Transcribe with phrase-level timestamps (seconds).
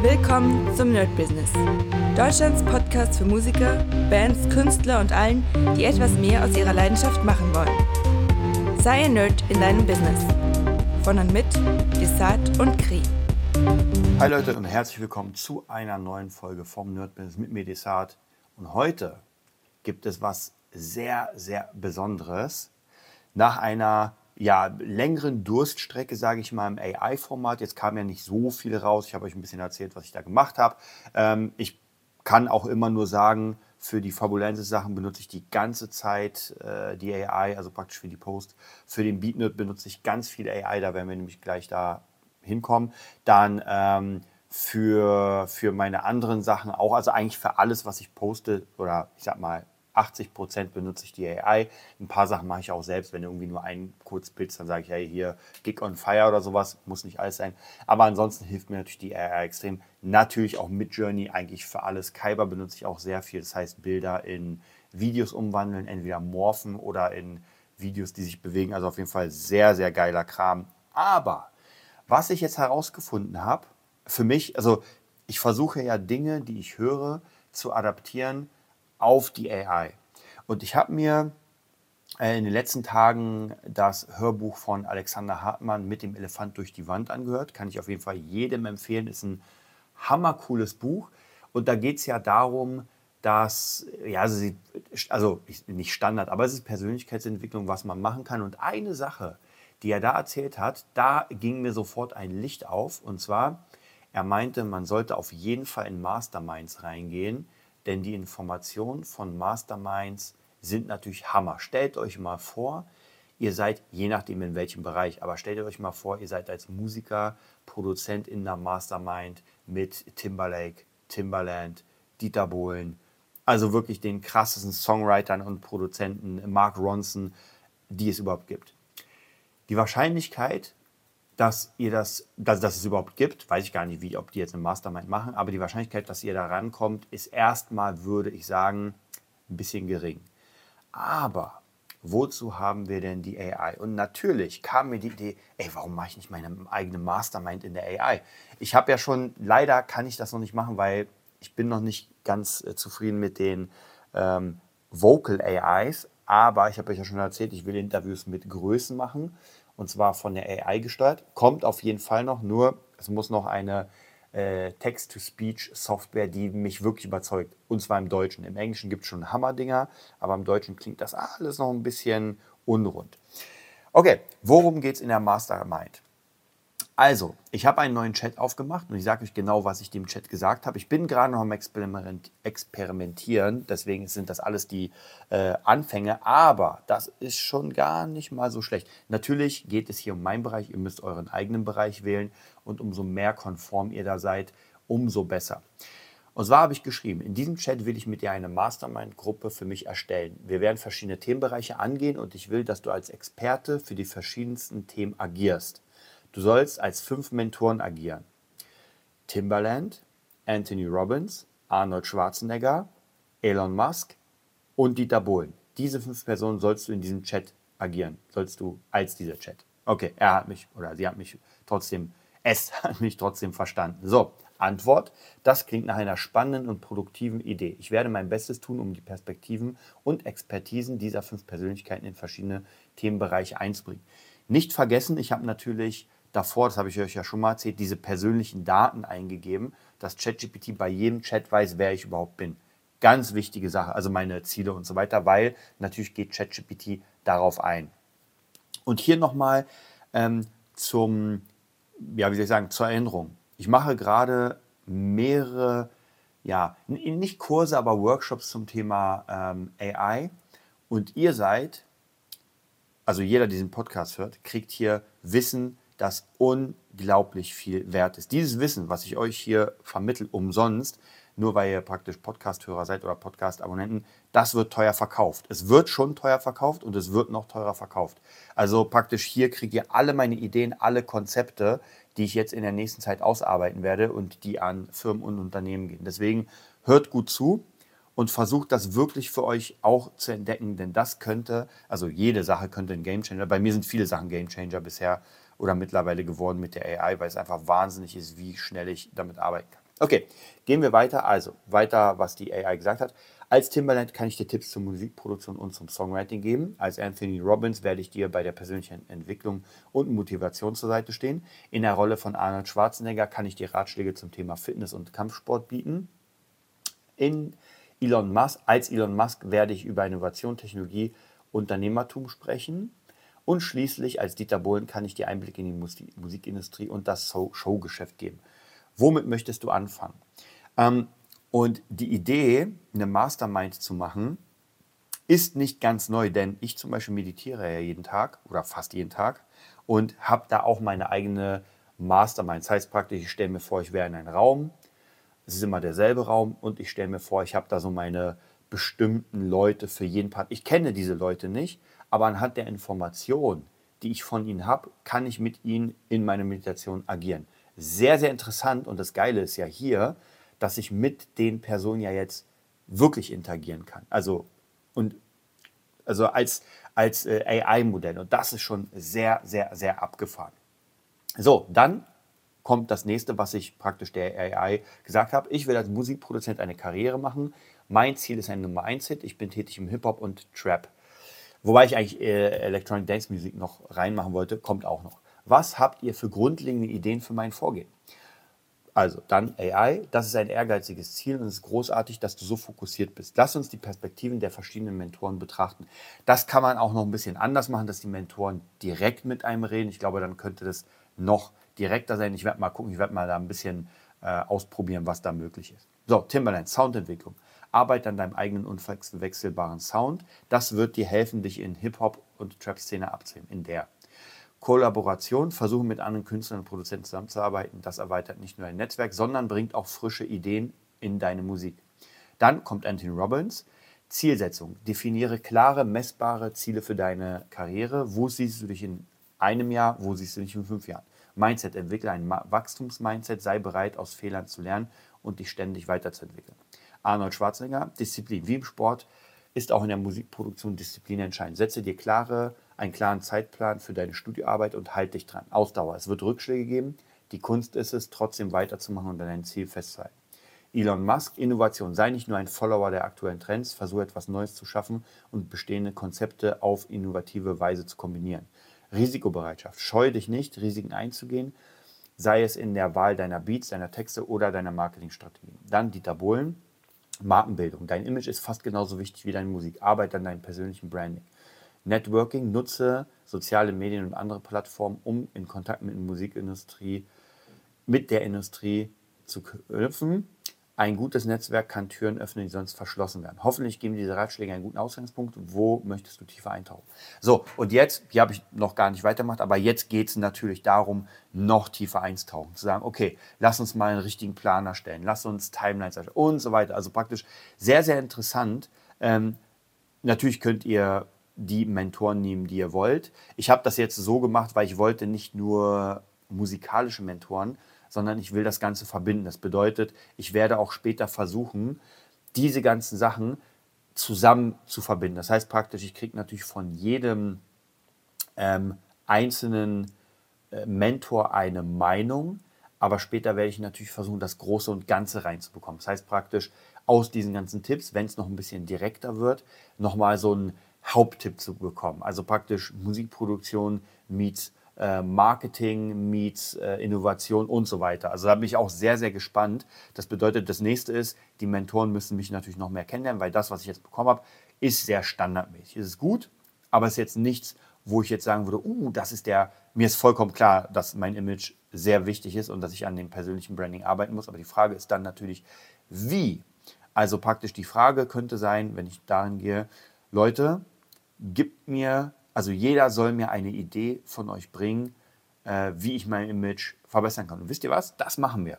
[0.00, 1.50] Willkommen zum Nerd Business.
[2.16, 5.44] Deutschlands Podcast für Musiker, Bands, Künstler und allen,
[5.76, 8.78] die etwas mehr aus ihrer Leidenschaft machen wollen.
[8.80, 10.24] Sei ein Nerd in deinem Business.
[11.02, 11.46] Von und mit
[12.00, 13.02] Desart und Kri.
[14.20, 18.18] Hi Leute und herzlich willkommen zu einer neuen Folge vom Nerd Business mit mir Desart.
[18.56, 19.18] Und heute
[19.82, 22.70] gibt es was sehr, sehr Besonderes.
[23.34, 27.60] Nach einer ja, längeren Durststrecke, sage ich mal, im AI-Format.
[27.60, 29.08] Jetzt kam ja nicht so viel raus.
[29.08, 30.76] Ich habe euch ein bisschen erzählt, was ich da gemacht habe.
[31.14, 31.80] Ähm, ich
[32.22, 37.12] kann auch immer nur sagen, für die Fabulensis-Sachen benutze ich die ganze Zeit äh, die
[37.14, 38.54] AI, also praktisch für die Post.
[38.86, 42.02] Für den BeatNerd benutze ich ganz viel AI, da werden wir nämlich gleich da
[42.40, 42.92] hinkommen.
[43.24, 48.66] Dann ähm, für, für meine anderen Sachen auch, also eigentlich für alles, was ich poste
[48.78, 49.66] oder ich sag mal
[49.98, 51.68] 80 Prozent benutze ich die AI.
[52.00, 54.88] Ein paar Sachen mache ich auch selbst, wenn irgendwie nur ein Kurzbild, dann sage ich,
[54.88, 57.54] hey, hier Gig on Fire oder sowas, muss nicht alles sein.
[57.86, 59.82] Aber ansonsten hilft mir natürlich die AI extrem.
[60.00, 62.12] Natürlich auch mit Journey eigentlich für alles.
[62.12, 64.60] Kyber benutze ich auch sehr viel, das heißt Bilder in
[64.92, 67.42] Videos umwandeln, entweder morphen oder in
[67.76, 68.74] Videos, die sich bewegen.
[68.74, 70.66] Also auf jeden Fall sehr, sehr geiler Kram.
[70.92, 71.50] Aber
[72.06, 73.66] was ich jetzt herausgefunden habe,
[74.06, 74.82] für mich, also
[75.26, 77.20] ich versuche ja Dinge, die ich höre,
[77.52, 78.48] zu adaptieren
[78.98, 79.94] auf die AI.
[80.46, 81.32] Und ich habe mir
[82.18, 86.86] äh, in den letzten Tagen das Hörbuch von Alexander Hartmann mit dem Elefant durch die
[86.86, 87.54] Wand angehört.
[87.54, 89.06] Kann ich auf jeden Fall jedem empfehlen.
[89.06, 89.42] Ist ein
[89.96, 91.10] hammercooles Buch.
[91.52, 92.86] Und da geht es ja darum,
[93.22, 94.50] dass, ja, also,
[95.08, 98.42] also nicht Standard, aber es ist Persönlichkeitsentwicklung, was man machen kann.
[98.42, 99.38] Und eine Sache,
[99.82, 103.02] die er da erzählt hat, da ging mir sofort ein Licht auf.
[103.02, 103.64] Und zwar,
[104.12, 107.48] er meinte, man sollte auf jeden Fall in Masterminds reingehen,
[107.86, 111.58] denn die Informationen von Masterminds sind natürlich Hammer.
[111.60, 112.86] Stellt euch mal vor,
[113.38, 116.68] ihr seid, je nachdem in welchem Bereich, aber stellt euch mal vor, ihr seid als
[116.68, 121.84] Musiker, Produzent in der Mastermind mit Timberlake, Timberland,
[122.20, 122.98] Dieter Bohlen,
[123.44, 127.32] also wirklich den krassesten Songwritern und Produzenten, Mark Ronson,
[127.88, 128.74] die es überhaupt gibt.
[129.68, 130.74] Die Wahrscheinlichkeit,
[131.38, 134.40] dass ihr das, dass, dass es überhaupt gibt, weiß ich gar nicht, wie, ob die
[134.40, 138.44] jetzt eine Mastermind machen, aber die Wahrscheinlichkeit, dass ihr da rankommt, ist erstmal, würde ich
[138.44, 138.92] sagen,
[139.48, 140.20] ein bisschen gering.
[140.90, 141.62] Aber
[142.02, 143.76] wozu haben wir denn die AI?
[143.78, 147.74] Und natürlich kam mir die Idee, ey, warum mache ich nicht meine eigene Mastermind in
[147.74, 148.20] der AI?
[148.58, 151.06] Ich habe ja schon, leider kann ich das noch nicht machen, weil
[151.38, 153.70] ich bin noch nicht ganz äh, zufrieden mit den
[154.12, 154.60] ähm,
[154.90, 159.36] Vocal AIs, aber ich habe euch ja schon erzählt, ich will Interviews mit Größen machen
[159.78, 161.24] und zwar von der AI gesteuert.
[161.34, 163.88] Kommt auf jeden Fall noch, nur es muss noch eine
[164.32, 167.54] äh, Text-to-Speech-Software, die mich wirklich überzeugt.
[167.68, 168.44] Und zwar im Deutschen.
[168.44, 169.88] Im Englischen gibt es schon Hammerdinger,
[170.20, 173.18] aber im Deutschen klingt das alles noch ein bisschen unrund.
[173.92, 176.02] Okay, worum geht es in der Mastermind?
[176.98, 180.08] Also, ich habe einen neuen Chat aufgemacht und ich sage euch genau, was ich dem
[180.08, 180.78] Chat gesagt habe.
[180.78, 184.90] Ich bin gerade noch am Experimentieren, deswegen sind das alles die
[185.30, 188.88] äh, Anfänge, aber das ist schon gar nicht mal so schlecht.
[189.06, 192.32] Natürlich geht es hier um meinen Bereich, ihr müsst euren eigenen Bereich wählen
[192.64, 194.52] und umso mehr konform ihr da seid,
[194.88, 195.62] umso besser.
[196.34, 199.66] Und zwar habe ich geschrieben, in diesem Chat will ich mit dir eine Mastermind-Gruppe für
[199.66, 200.36] mich erstellen.
[200.42, 204.88] Wir werden verschiedene Themenbereiche angehen und ich will, dass du als Experte für die verschiedensten
[204.88, 205.80] Themen agierst.
[206.32, 208.24] Du sollst als fünf Mentoren agieren.
[209.26, 210.02] Timberland,
[210.46, 212.88] Anthony Robbins, Arnold Schwarzenegger,
[213.42, 214.16] Elon Musk
[214.76, 215.52] und Dieter Bohlen.
[215.76, 218.18] Diese fünf Personen sollst du in diesem Chat agieren.
[218.30, 219.64] Sollst du als dieser Chat.
[219.84, 222.12] Okay, er hat mich oder sie hat mich trotzdem,
[222.42, 224.06] es hat mich trotzdem verstanden.
[224.06, 225.12] So, Antwort.
[225.44, 227.76] Das klingt nach einer spannenden und produktiven Idee.
[227.78, 232.64] Ich werde mein Bestes tun, um die Perspektiven und Expertisen dieser fünf Persönlichkeiten in verschiedene
[232.96, 234.02] Themenbereiche einzubringen.
[234.48, 237.96] Nicht vergessen, ich habe natürlich davor, das habe ich euch ja schon mal erzählt, diese
[237.96, 242.56] persönlichen Daten eingegeben, dass ChatGPT bei jedem Chat weiß, wer ich überhaupt bin.
[243.00, 247.90] Ganz wichtige Sache, also meine Ziele und so weiter, weil natürlich geht ChatGPT darauf ein.
[248.84, 249.66] Und hier nochmal
[250.12, 251.42] ähm, zum,
[252.16, 253.36] ja, wie soll ich sagen, zur Erinnerung.
[253.56, 255.90] Ich mache gerade mehrere,
[256.42, 260.30] ja, nicht Kurse, aber Workshops zum Thema ähm, AI.
[260.88, 261.84] Und ihr seid,
[263.04, 268.32] also jeder, der diesen Podcast hört, kriegt hier Wissen, das unglaublich viel wert ist.
[268.32, 270.98] Dieses Wissen, was ich euch hier vermittle, umsonst,
[271.36, 275.46] nur weil ihr praktisch Podcast-Hörer seid oder Podcast-Abonnenten, das wird teuer verkauft.
[275.48, 278.20] Es wird schon teuer verkauft und es wird noch teurer verkauft.
[278.54, 281.80] Also praktisch hier kriegt ihr alle meine Ideen, alle Konzepte,
[282.16, 285.88] die ich jetzt in der nächsten Zeit ausarbeiten werde und die an Firmen und Unternehmen
[285.88, 286.04] gehen.
[286.04, 286.48] Deswegen
[286.82, 287.64] hört gut zu
[288.16, 292.68] und versucht das wirklich für euch auch zu entdecken, denn das könnte, also jede Sache
[292.68, 293.46] könnte ein Gamechanger.
[293.46, 295.22] Bei mir sind viele Sachen Gamechanger bisher
[295.58, 299.38] oder mittlerweile geworden mit der AI, weil es einfach wahnsinnig ist, wie schnell ich damit
[299.38, 299.82] arbeiten kann.
[300.00, 300.26] Okay,
[300.64, 301.24] gehen wir weiter.
[301.24, 303.14] Also weiter, was die AI gesagt hat.
[303.50, 306.74] Als Timbaland kann ich dir Tipps zur Musikproduktion und zum Songwriting geben.
[306.78, 311.44] Als Anthony Robbins werde ich dir bei der persönlichen Entwicklung und Motivation zur Seite stehen.
[311.70, 315.66] In der Rolle von Arnold Schwarzenegger kann ich dir Ratschläge zum Thema Fitness und Kampfsport
[315.66, 316.08] bieten.
[317.16, 317.56] In
[318.00, 321.14] Elon Musk, als Elon Musk werde ich über Innovation, Technologie,
[321.50, 322.92] Unternehmertum sprechen.
[323.48, 328.18] Und schließlich als Dieter Bohlen kann ich dir Einblick in die Musikindustrie und das Showgeschäft
[328.18, 328.40] geben.
[328.94, 330.12] Womit möchtest du anfangen?
[330.76, 331.08] Ähm,
[331.50, 334.36] und die Idee, eine Mastermind zu machen,
[335.28, 339.08] ist nicht ganz neu, denn ich zum Beispiel meditiere ja jeden Tag oder fast jeden
[339.08, 339.42] Tag
[339.86, 341.64] und habe da auch meine eigene
[341.96, 342.64] Mastermind.
[342.64, 344.72] Das heißt praktisch, ich stelle mir vor, ich wäre in einem Raum,
[345.46, 348.36] es ist immer derselbe Raum und ich stelle mir vor, ich habe da so meine
[348.68, 350.48] bestimmten Leute für jeden Part.
[350.50, 351.80] Ich kenne diese Leute nicht,
[352.10, 353.64] aber anhand der Information,
[354.02, 357.46] die ich von ihnen habe, kann ich mit ihnen in meiner Meditation agieren.
[357.76, 360.16] Sehr, sehr interessant und das Geile ist ja hier,
[360.58, 362.46] dass ich mit den Personen ja jetzt
[362.86, 364.06] wirklich interagieren kann.
[364.10, 364.46] Also,
[364.94, 365.14] und,
[366.04, 366.62] also als,
[366.94, 368.18] als äh, AI-Modell.
[368.18, 370.52] Und das ist schon sehr, sehr, sehr abgefahren.
[371.36, 372.04] So, dann
[372.62, 375.48] kommt das nächste, was ich praktisch der AI gesagt habe.
[375.50, 377.54] Ich will als Musikproduzent eine Karriere machen.
[377.88, 379.24] Mein Ziel ist ein Nummer 1-Hit.
[379.24, 380.88] Ich bin tätig im Hip-Hop und Trap.
[381.62, 385.20] Wobei ich eigentlich äh, Electronic Dance Music noch reinmachen wollte, kommt auch noch.
[385.44, 387.88] Was habt ihr für grundlegende Ideen für mein Vorgehen?
[388.98, 392.56] Also dann AI, das ist ein ehrgeiziges Ziel und es ist großartig, dass du so
[392.56, 393.36] fokussiert bist.
[393.36, 395.86] Lass uns die Perspektiven der verschiedenen Mentoren betrachten.
[396.26, 399.62] Das kann man auch noch ein bisschen anders machen, dass die Mentoren direkt mit einem
[399.62, 399.88] reden.
[399.88, 400.84] Ich glaube, dann könnte das
[401.16, 402.34] noch direkter sein.
[402.34, 403.88] Ich werde mal gucken, ich werde mal da ein bisschen
[404.20, 405.86] äh, ausprobieren, was da möglich ist.
[406.08, 407.36] So, Timberland, Soundentwicklung.
[407.72, 410.24] Arbeite an deinem eigenen unwechselbaren Sound.
[410.48, 413.48] Das wird dir helfen, dich in Hip-Hop und Trap-Szene abzuheben.
[413.50, 413.88] In der
[414.60, 417.80] Kollaboration, versuchen mit anderen Künstlern und Produzenten zusammenzuarbeiten.
[417.82, 421.76] Das erweitert nicht nur dein Netzwerk, sondern bringt auch frische Ideen in deine Musik.
[422.38, 423.66] Dann kommt Anthony Robbins.
[424.08, 424.76] Zielsetzung.
[424.86, 428.16] Definiere klare, messbare Ziele für deine Karriere.
[428.16, 429.06] Wo siehst du dich in
[429.38, 429.96] einem Jahr?
[430.00, 431.04] Wo siehst du dich in fünf Jahren?
[431.36, 431.76] Mindset.
[431.76, 433.42] Entwickle ein Wachstumsmindset.
[433.42, 434.88] Sei bereit, aus Fehlern zu lernen
[435.22, 436.56] und dich ständig weiterzuentwickeln.
[437.02, 437.92] Arnold Schwarzenegger.
[437.98, 438.46] Disziplin.
[438.46, 439.06] Wie im Sport
[439.54, 441.56] ist auch in der Musikproduktion Disziplin entscheidend.
[441.56, 445.46] Setze dir klare einen klaren Zeitplan für deine Studioarbeit und halt dich dran.
[445.50, 445.96] Ausdauer.
[445.96, 446.96] Es wird Rückschläge geben.
[447.32, 450.14] Die Kunst ist es, trotzdem weiterzumachen und an dein Ziel festzuhalten.
[450.72, 451.94] Elon Musk, Innovation.
[451.94, 455.92] Sei nicht nur ein Follower der aktuellen Trends, versuche etwas Neues zu schaffen und bestehende
[455.92, 458.46] Konzepte auf innovative Weise zu kombinieren.
[458.92, 459.80] Risikobereitschaft.
[459.80, 461.54] Scheue dich nicht, Risiken einzugehen,
[462.16, 465.58] sei es in der Wahl deiner Beats, deiner Texte oder deiner Marketingstrategien.
[465.68, 466.60] Dann Dieter Bohlen,
[467.22, 467.86] Markenbildung.
[467.86, 469.82] Dein Image ist fast genauso wichtig wie deine Musik.
[469.82, 471.24] Arbeite an deinem persönlichen Branding.
[471.84, 477.06] Networking, nutze soziale Medien und andere Plattformen, um in Kontakt mit der Musikindustrie,
[477.86, 478.90] mit der Industrie
[479.24, 480.28] zu knüpfen.
[480.78, 483.42] Ein gutes Netzwerk kann Türen öffnen, die sonst verschlossen werden.
[483.42, 485.34] Hoffentlich geben diese Ratschläge einen guten Ausgangspunkt.
[485.36, 486.84] Wo möchtest du tiefer eintauchen?
[487.20, 490.62] So, und jetzt, hier habe ich noch gar nicht weitergemacht, aber jetzt geht es natürlich
[490.62, 492.54] darum, noch tiefer einzutauchen.
[492.54, 496.38] Zu sagen, okay, lass uns mal einen richtigen Plan erstellen, lass uns Timelines erstellen und
[496.38, 496.76] so weiter.
[496.76, 497.24] Also praktisch
[497.56, 498.70] sehr, sehr interessant.
[499.00, 499.34] Ähm,
[500.04, 503.10] natürlich könnt ihr die Mentoren nehmen, die ihr wollt.
[503.34, 507.58] Ich habe das jetzt so gemacht, weil ich wollte nicht nur musikalische Mentoren,
[507.88, 509.24] sondern ich will das Ganze verbinden.
[509.24, 511.80] Das bedeutet, ich werde auch später versuchen,
[512.36, 513.38] diese ganzen Sachen
[513.94, 515.16] zusammen zu verbinden.
[515.16, 517.40] Das heißt praktisch, ich kriege natürlich von jedem
[518.36, 518.76] ähm,
[519.06, 519.90] einzelnen
[520.50, 522.40] äh, Mentor eine Meinung,
[522.78, 525.78] aber später werde ich natürlich versuchen, das Große und Ganze reinzubekommen.
[525.78, 526.52] Das heißt praktisch,
[526.86, 529.44] aus diesen ganzen Tipps, wenn es noch ein bisschen direkter wird,
[529.76, 530.52] nochmal so ein
[530.84, 532.02] Haupttipp zu bekommen.
[532.02, 534.52] Also praktisch Musikproduktion meets
[535.02, 538.10] Marketing meets äh, Innovation und so weiter.
[538.12, 539.66] Also da bin ich auch sehr, sehr gespannt.
[539.94, 543.50] Das bedeutet, das nächste ist, die Mentoren müssen mich natürlich noch mehr kennenlernen, weil das,
[543.50, 544.22] was ich jetzt bekommen habe,
[544.60, 545.76] ist sehr standardmäßig.
[545.76, 546.30] Es ist gut,
[546.70, 549.86] aber es ist jetzt nichts, wo ich jetzt sagen würde, uh, das ist der, mir
[549.86, 553.56] ist vollkommen klar, dass mein Image sehr wichtig ist und dass ich an dem persönlichen
[553.56, 554.28] Branding arbeiten muss.
[554.28, 555.44] Aber die Frage ist dann natürlich,
[555.88, 556.42] wie?
[556.94, 559.68] Also praktisch die Frage könnte sein, wenn ich dahin gehe,
[560.10, 560.62] Leute,
[561.20, 564.94] gibt mir, also jeder soll mir eine Idee von euch bringen,
[565.44, 567.40] äh, wie ich mein Image verbessern kann.
[567.40, 567.96] Und wisst ihr was?
[567.96, 568.58] Das machen wir.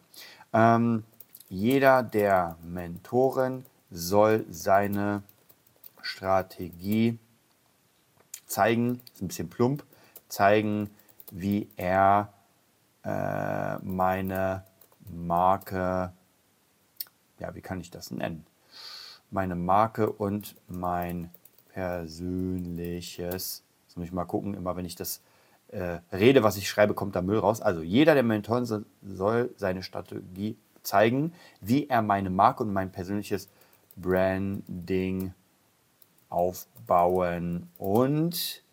[0.54, 1.04] Ähm,
[1.48, 5.24] jeder der Mentoren soll seine
[6.02, 7.18] Strategie
[8.46, 9.84] zeigen, ist ein bisschen plump,
[10.28, 10.90] zeigen,
[11.32, 12.34] wie er
[13.04, 14.64] äh, meine
[15.12, 16.12] Marke,
[17.40, 18.46] ja, wie kann ich das nennen?
[19.32, 21.30] Meine Marke und mein
[21.70, 23.64] Persönliches.
[23.88, 25.22] Jetzt muss ich mal gucken, immer wenn ich das
[25.70, 27.62] äh, rede, was ich schreibe, kommt da Müll raus.
[27.62, 33.50] Also jeder der Mentoren soll seine Strategie zeigen, wie er meine Marke und mein persönliches
[33.96, 35.34] Branding
[36.30, 38.64] aufbauen und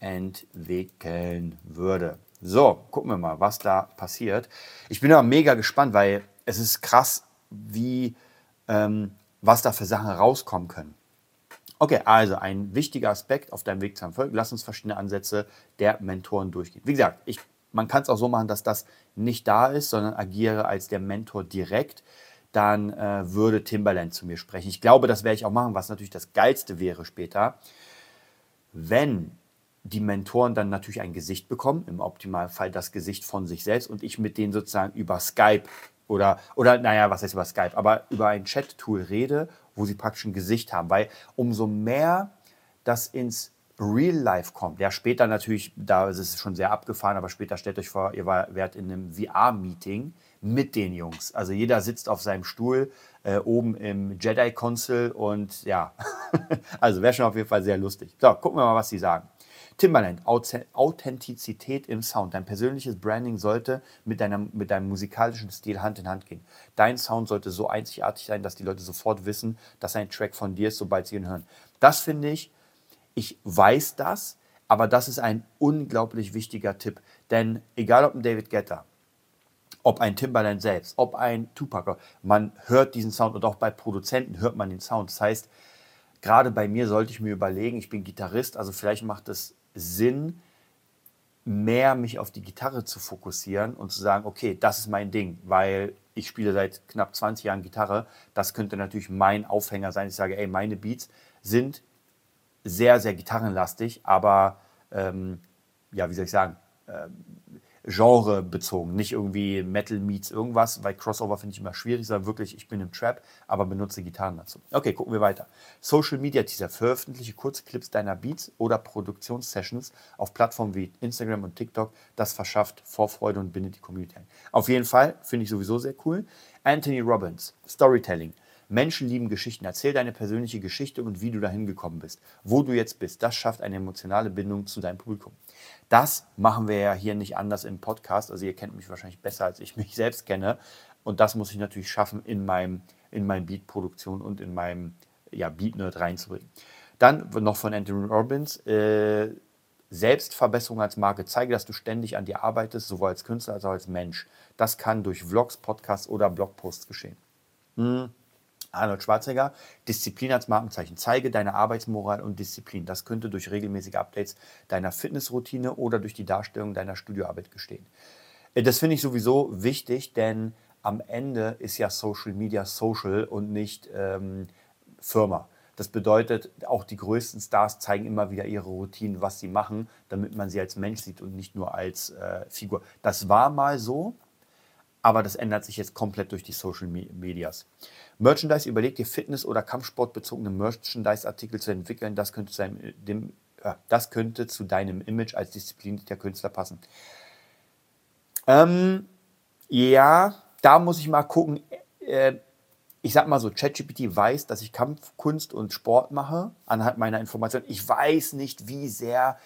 [0.00, 2.18] entwickeln würde.
[2.42, 4.48] So, gucken wir mal, was da passiert.
[4.88, 8.14] Ich bin aber mega gespannt, weil es ist krass, wie,
[8.68, 10.94] ähm, was da für Sachen rauskommen können.
[11.78, 14.30] Okay, also ein wichtiger Aspekt auf deinem Weg zum Erfolg.
[14.32, 15.46] Lass uns verschiedene Ansätze
[15.78, 16.82] der Mentoren durchgehen.
[16.84, 17.38] Wie gesagt, ich,
[17.72, 21.00] man kann es auch so machen, dass das nicht da ist, sondern agiere als der
[21.00, 22.02] Mentor direkt.
[22.52, 24.68] Dann äh, würde Timberland zu mir sprechen.
[24.68, 27.58] Ich glaube, das werde ich auch machen, was natürlich das Geilste wäre später.
[28.72, 29.32] Wenn
[29.82, 34.02] die Mentoren dann natürlich ein Gesicht bekommen, im Optimalfall das Gesicht von sich selbst und
[34.02, 35.64] ich mit denen sozusagen über Skype
[36.08, 40.24] oder, oder naja, was heißt über Skype, aber über ein Chat-Tool rede, wo sie praktisch
[40.24, 42.32] ein Gesicht haben, weil umso mehr
[42.84, 47.28] das ins Real Life kommt, ja später natürlich, da ist es schon sehr abgefahren, aber
[47.28, 51.34] später stellt euch vor, ihr wärt in einem VR-Meeting mit den Jungs.
[51.34, 52.90] Also jeder sitzt auf seinem Stuhl
[53.22, 55.92] äh, oben im Jedi-Console und ja,
[56.80, 58.14] also wäre schon auf jeden Fall sehr lustig.
[58.18, 59.28] So, gucken wir mal, was sie sagen.
[59.78, 62.32] Timbaland, Authentizität im Sound.
[62.32, 66.42] Dein persönliches Branding sollte mit, deinem, mit deinem musikalischen Stil Hand in Hand gehen.
[66.76, 70.54] Dein Sound sollte so einzigartig sein, dass die Leute sofort wissen, dass ein Track von
[70.54, 71.46] dir ist, sobald sie ihn hören.
[71.78, 72.50] Das finde ich,
[73.14, 77.02] ich weiß das, aber das ist ein unglaublich wichtiger Tipp.
[77.30, 78.86] Denn egal ob ein David Guetta,
[79.82, 84.40] ob ein Timbaland selbst, ob ein Tupac, man hört diesen Sound und auch bei Produzenten
[84.40, 85.10] hört man den Sound.
[85.10, 85.50] Das heißt,
[86.22, 90.40] gerade bei mir sollte ich mir überlegen, ich bin Gitarrist, also vielleicht macht es Sinn,
[91.44, 95.38] mehr mich auf die Gitarre zu fokussieren und zu sagen, okay, das ist mein Ding,
[95.44, 98.06] weil ich spiele seit knapp 20 Jahren Gitarre.
[98.34, 100.08] Das könnte natürlich mein Aufhänger sein.
[100.08, 101.08] Ich sage, ey, meine Beats
[101.42, 101.82] sind
[102.64, 105.40] sehr, sehr gitarrenlastig, aber ähm,
[105.92, 106.56] ja, wie soll ich sagen,
[106.88, 107.24] ähm,
[107.86, 112.68] genrebezogen, nicht irgendwie Metal meets irgendwas, weil Crossover finde ich immer schwierig, sondern wirklich, ich
[112.68, 114.60] bin im Trap, aber benutze Gitarren dazu.
[114.72, 115.46] Okay, gucken wir weiter.
[115.80, 121.92] Social Media Teaser, veröffentliche Kurzclips deiner Beats oder Produktionssessions auf Plattformen wie Instagram und TikTok.
[122.16, 124.26] Das verschafft Vorfreude und bindet die Community ein.
[124.50, 126.24] Auf jeden Fall, finde ich sowieso sehr cool.
[126.64, 128.32] Anthony Robbins, Storytelling.
[128.68, 129.64] Menschen lieben Geschichten.
[129.64, 133.22] Erzähl deine persönliche Geschichte und wie du dahin gekommen bist, wo du jetzt bist.
[133.22, 135.32] Das schafft eine emotionale Bindung zu deinem Publikum.
[135.88, 138.30] Das machen wir ja hier nicht anders im Podcast.
[138.30, 140.58] Also ihr kennt mich wahrscheinlich besser, als ich mich selbst kenne.
[141.04, 144.94] Und das muss ich natürlich schaffen, in meinem, in meinem Beat-Produktion und in meinem
[145.30, 146.48] ja, Beat-Nerd reinzubringen.
[146.98, 148.56] Dann noch von Anthony Robbins.
[148.66, 149.34] Äh,
[149.90, 151.24] Selbstverbesserung als Marke.
[151.24, 154.26] Zeige, dass du ständig an dir arbeitest, sowohl als Künstler als auch als Mensch.
[154.56, 157.16] Das kann durch Vlogs, Podcasts oder Blogposts geschehen.
[157.76, 158.10] Hm.
[158.76, 159.52] Arnold Schwarzenegger,
[159.88, 160.96] Disziplin als Markenzeichen.
[160.96, 162.86] Zeige deine Arbeitsmoral und Disziplin.
[162.86, 164.36] Das könnte durch regelmäßige Updates
[164.68, 167.86] deiner Fitnessroutine oder durch die Darstellung deiner Studioarbeit gestehen.
[168.54, 173.52] Äh, das finde ich sowieso wichtig, denn am Ende ist ja Social Media Social und
[173.52, 174.46] nicht ähm,
[175.00, 175.48] Firma.
[175.76, 180.34] Das bedeutet, auch die größten Stars zeigen immer wieder ihre Routinen, was sie machen, damit
[180.34, 182.82] man sie als Mensch sieht und nicht nur als äh, Figur.
[183.02, 184.14] Das war mal so,
[185.06, 187.66] aber das ändert sich jetzt komplett durch die Social Medias.
[188.18, 192.16] Merchandise, überleg dir Fitness- oder Kampfsportbezogene Merchandise-Artikel zu entwickeln.
[192.16, 193.32] Das könnte, zu deinem, dem,
[193.62, 196.80] äh, das könnte zu deinem Image als disziplinierter Künstler passen.
[198.48, 199.08] Ähm,
[199.68, 201.62] ja, da muss ich mal gucken.
[202.00, 202.38] Äh,
[203.00, 207.66] ich sag mal so, ChatGPT weiß, dass ich Kampfkunst und Sport mache, anhand meiner Informationen.
[207.68, 209.38] Ich weiß nicht, wie sehr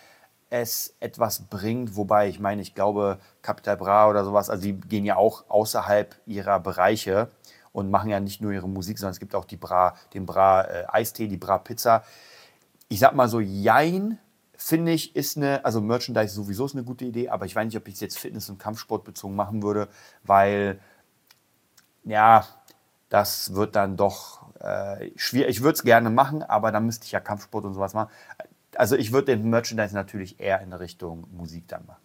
[0.51, 5.05] es etwas bringt, wobei ich meine, ich glaube, Capital Bra oder sowas, also die gehen
[5.05, 7.31] ja auch außerhalb ihrer Bereiche
[7.73, 10.63] und machen ja nicht nur ihre Musik, sondern es gibt auch die Bra, den Bra
[10.63, 12.03] äh, Eistee, die Bra Pizza.
[12.89, 14.19] Ich sag mal so, Jein,
[14.57, 17.77] finde ich, ist eine, also Merchandise sowieso ist eine gute Idee, aber ich weiß nicht,
[17.77, 19.89] ob ich es jetzt Fitness- und Kampfsport bezogen machen würde,
[20.25, 20.81] weil,
[22.03, 22.45] ja,
[23.09, 25.51] das wird dann doch äh, schwierig.
[25.51, 28.11] Ich würde es gerne machen, aber dann müsste ich ja Kampfsport und sowas machen
[28.81, 32.01] also ich würde den Merchandise natürlich eher in Richtung Musik dann machen.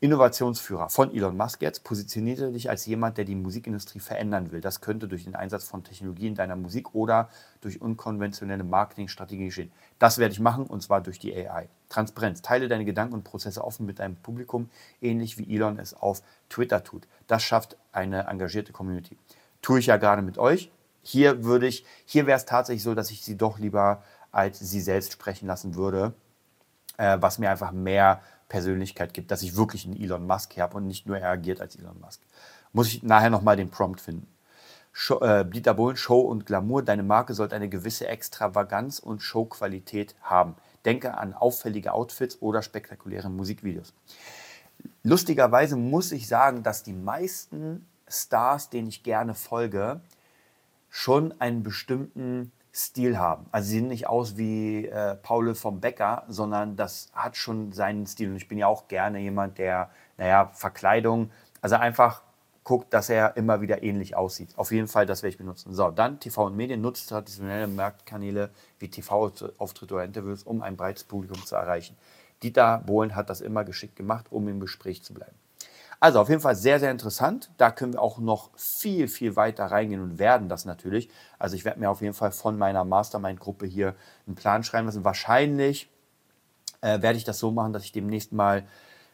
[0.00, 4.60] Innovationsführer von Elon Musk jetzt, positionierte dich als jemand, der die Musikindustrie verändern will.
[4.60, 7.28] Das könnte durch den Einsatz von Technologie in deiner Musik oder
[7.60, 9.70] durch unkonventionelle Marketingstrategien geschehen.
[10.00, 11.68] Das werde ich machen und zwar durch die AI.
[11.88, 12.42] Transparenz.
[12.42, 16.82] Teile deine Gedanken und Prozesse offen mit deinem Publikum, ähnlich wie Elon es auf Twitter
[16.82, 17.06] tut.
[17.28, 19.16] Das schafft eine engagierte Community.
[19.60, 20.72] Tue ich ja gerade mit euch.
[21.04, 24.02] Hier würde ich, hier wäre es tatsächlich so, dass ich sie doch lieber
[24.32, 26.14] als sie selbst sprechen lassen würde,
[26.96, 30.86] äh, was mir einfach mehr Persönlichkeit gibt, dass ich wirklich einen Elon Musk habe und
[30.86, 32.20] nicht nur er agiert als Elon Musk.
[32.72, 34.26] Muss ich nachher nochmal den Prompt finden.
[34.92, 36.82] Show, äh, Dieter Bohlen, Show und Glamour.
[36.82, 40.56] Deine Marke sollte eine gewisse Extravaganz und Showqualität haben.
[40.84, 43.94] Denke an auffällige Outfits oder spektakuläre Musikvideos.
[45.02, 50.00] Lustigerweise muss ich sagen, dass die meisten Stars, denen ich gerne folge,
[50.90, 53.46] schon einen bestimmten Stil haben.
[53.52, 58.06] Also sie sehen nicht aus wie äh, Paul vom Bäcker, sondern das hat schon seinen
[58.06, 58.30] Stil.
[58.30, 62.22] Und ich bin ja auch gerne jemand, der, naja, Verkleidung, also einfach
[62.64, 64.56] guckt, dass er immer wieder ähnlich aussieht.
[64.56, 65.74] Auf jeden Fall, das werde ich benutzen.
[65.74, 71.04] So, dann TV und Medien nutzt traditionelle Marktkanäle wie TV-Auftritte oder Interviews, um ein breites
[71.04, 71.96] Publikum zu erreichen.
[72.42, 75.36] Dieter Bohlen hat das immer geschickt gemacht, um im Gespräch zu bleiben.
[76.02, 77.52] Also auf jeden Fall sehr, sehr interessant.
[77.58, 81.08] Da können wir auch noch viel, viel weiter reingehen und werden das natürlich.
[81.38, 83.94] Also ich werde mir auf jeden Fall von meiner Mastermind-Gruppe hier
[84.26, 85.04] einen Plan schreiben lassen.
[85.04, 85.88] Wahrscheinlich
[86.80, 88.64] äh, werde ich das so machen, dass ich demnächst mal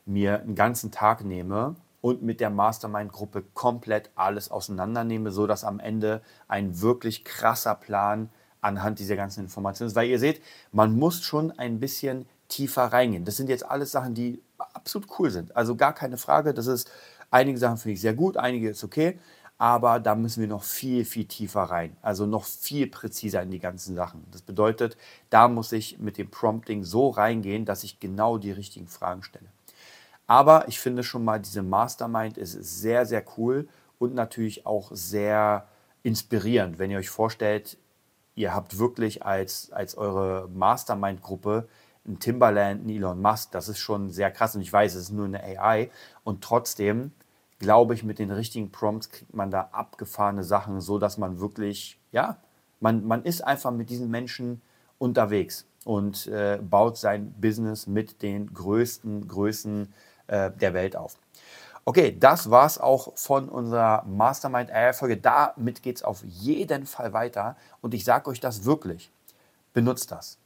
[0.07, 6.23] mir einen ganzen Tag nehme und mit der Mastermind-Gruppe komplett alles auseinandernehme, sodass am Ende
[6.47, 8.31] ein wirklich krasser Plan
[8.63, 9.95] anhand dieser ganzen Informationen ist.
[9.95, 10.41] Weil ihr seht,
[10.73, 13.27] man muss schon ein bisschen tiefer reingehen.
[13.27, 14.43] Das sind jetzt alles Sachen, die
[14.89, 15.55] absolut cool sind.
[15.55, 16.55] Also gar keine Frage.
[16.55, 16.91] Das ist,
[17.31, 19.19] einige Sachen finde ich sehr gut, einige ist okay.
[19.59, 21.97] Aber da müssen wir noch viel, viel tiefer rein.
[22.01, 24.25] Also noch viel präziser in die ganzen Sachen.
[24.31, 24.97] Das bedeutet,
[25.31, 29.49] da muss ich mit dem Prompting so reingehen, dass ich genau die richtigen Fragen stelle.
[30.29, 33.69] Aber ich finde schon mal, diese Mastermind ist sehr, sehr cool
[33.99, 35.67] und natürlich auch sehr
[36.05, 37.79] inspirierend, wenn ihr euch vorstellt,
[38.37, 41.67] ihr habt wirklich als, als eure Mastermind-Gruppe
[42.09, 45.13] ein Timberland, ein Elon Musk, das ist schon sehr krass und ich weiß, es ist
[45.13, 45.91] nur eine AI
[46.25, 47.13] und trotzdem
[47.59, 51.99] glaube ich, mit den richtigen Prompts kriegt man da abgefahrene Sachen, so dass man wirklich,
[52.13, 52.39] ja,
[52.81, 54.63] man, man ist einfach mit diesen Menschen
[54.99, 59.93] unterwegs und äh, baut sein Business mit den größten Größen
[60.29, 61.17] äh, der Welt auf.
[61.85, 65.17] Okay, das war es auch von unserer Mastermind AI-Folge.
[65.17, 69.11] Damit geht es auf jeden Fall weiter und ich sage euch das wirklich.
[69.73, 70.39] Benutzt das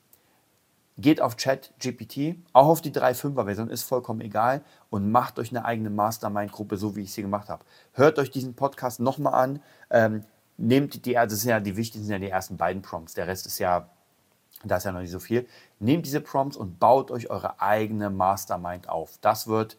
[0.99, 5.91] geht auf ChatGPT, auch auf die 3.5er-Version, ist vollkommen egal und macht euch eine eigene
[5.91, 7.65] Mastermind-Gruppe, so wie ich sie gemacht habe.
[7.93, 10.25] Hört euch diesen Podcast nochmal an, ähm,
[10.57, 13.47] nehmt die, also sind ja die wichtigsten, sind ja die ersten beiden Prompts, der Rest
[13.47, 13.89] ist ja,
[14.65, 15.47] da ist ja noch nicht so viel.
[15.81, 19.19] Nehmt diese Prompts und baut euch eure eigene Mastermind auf.
[19.21, 19.79] Das wird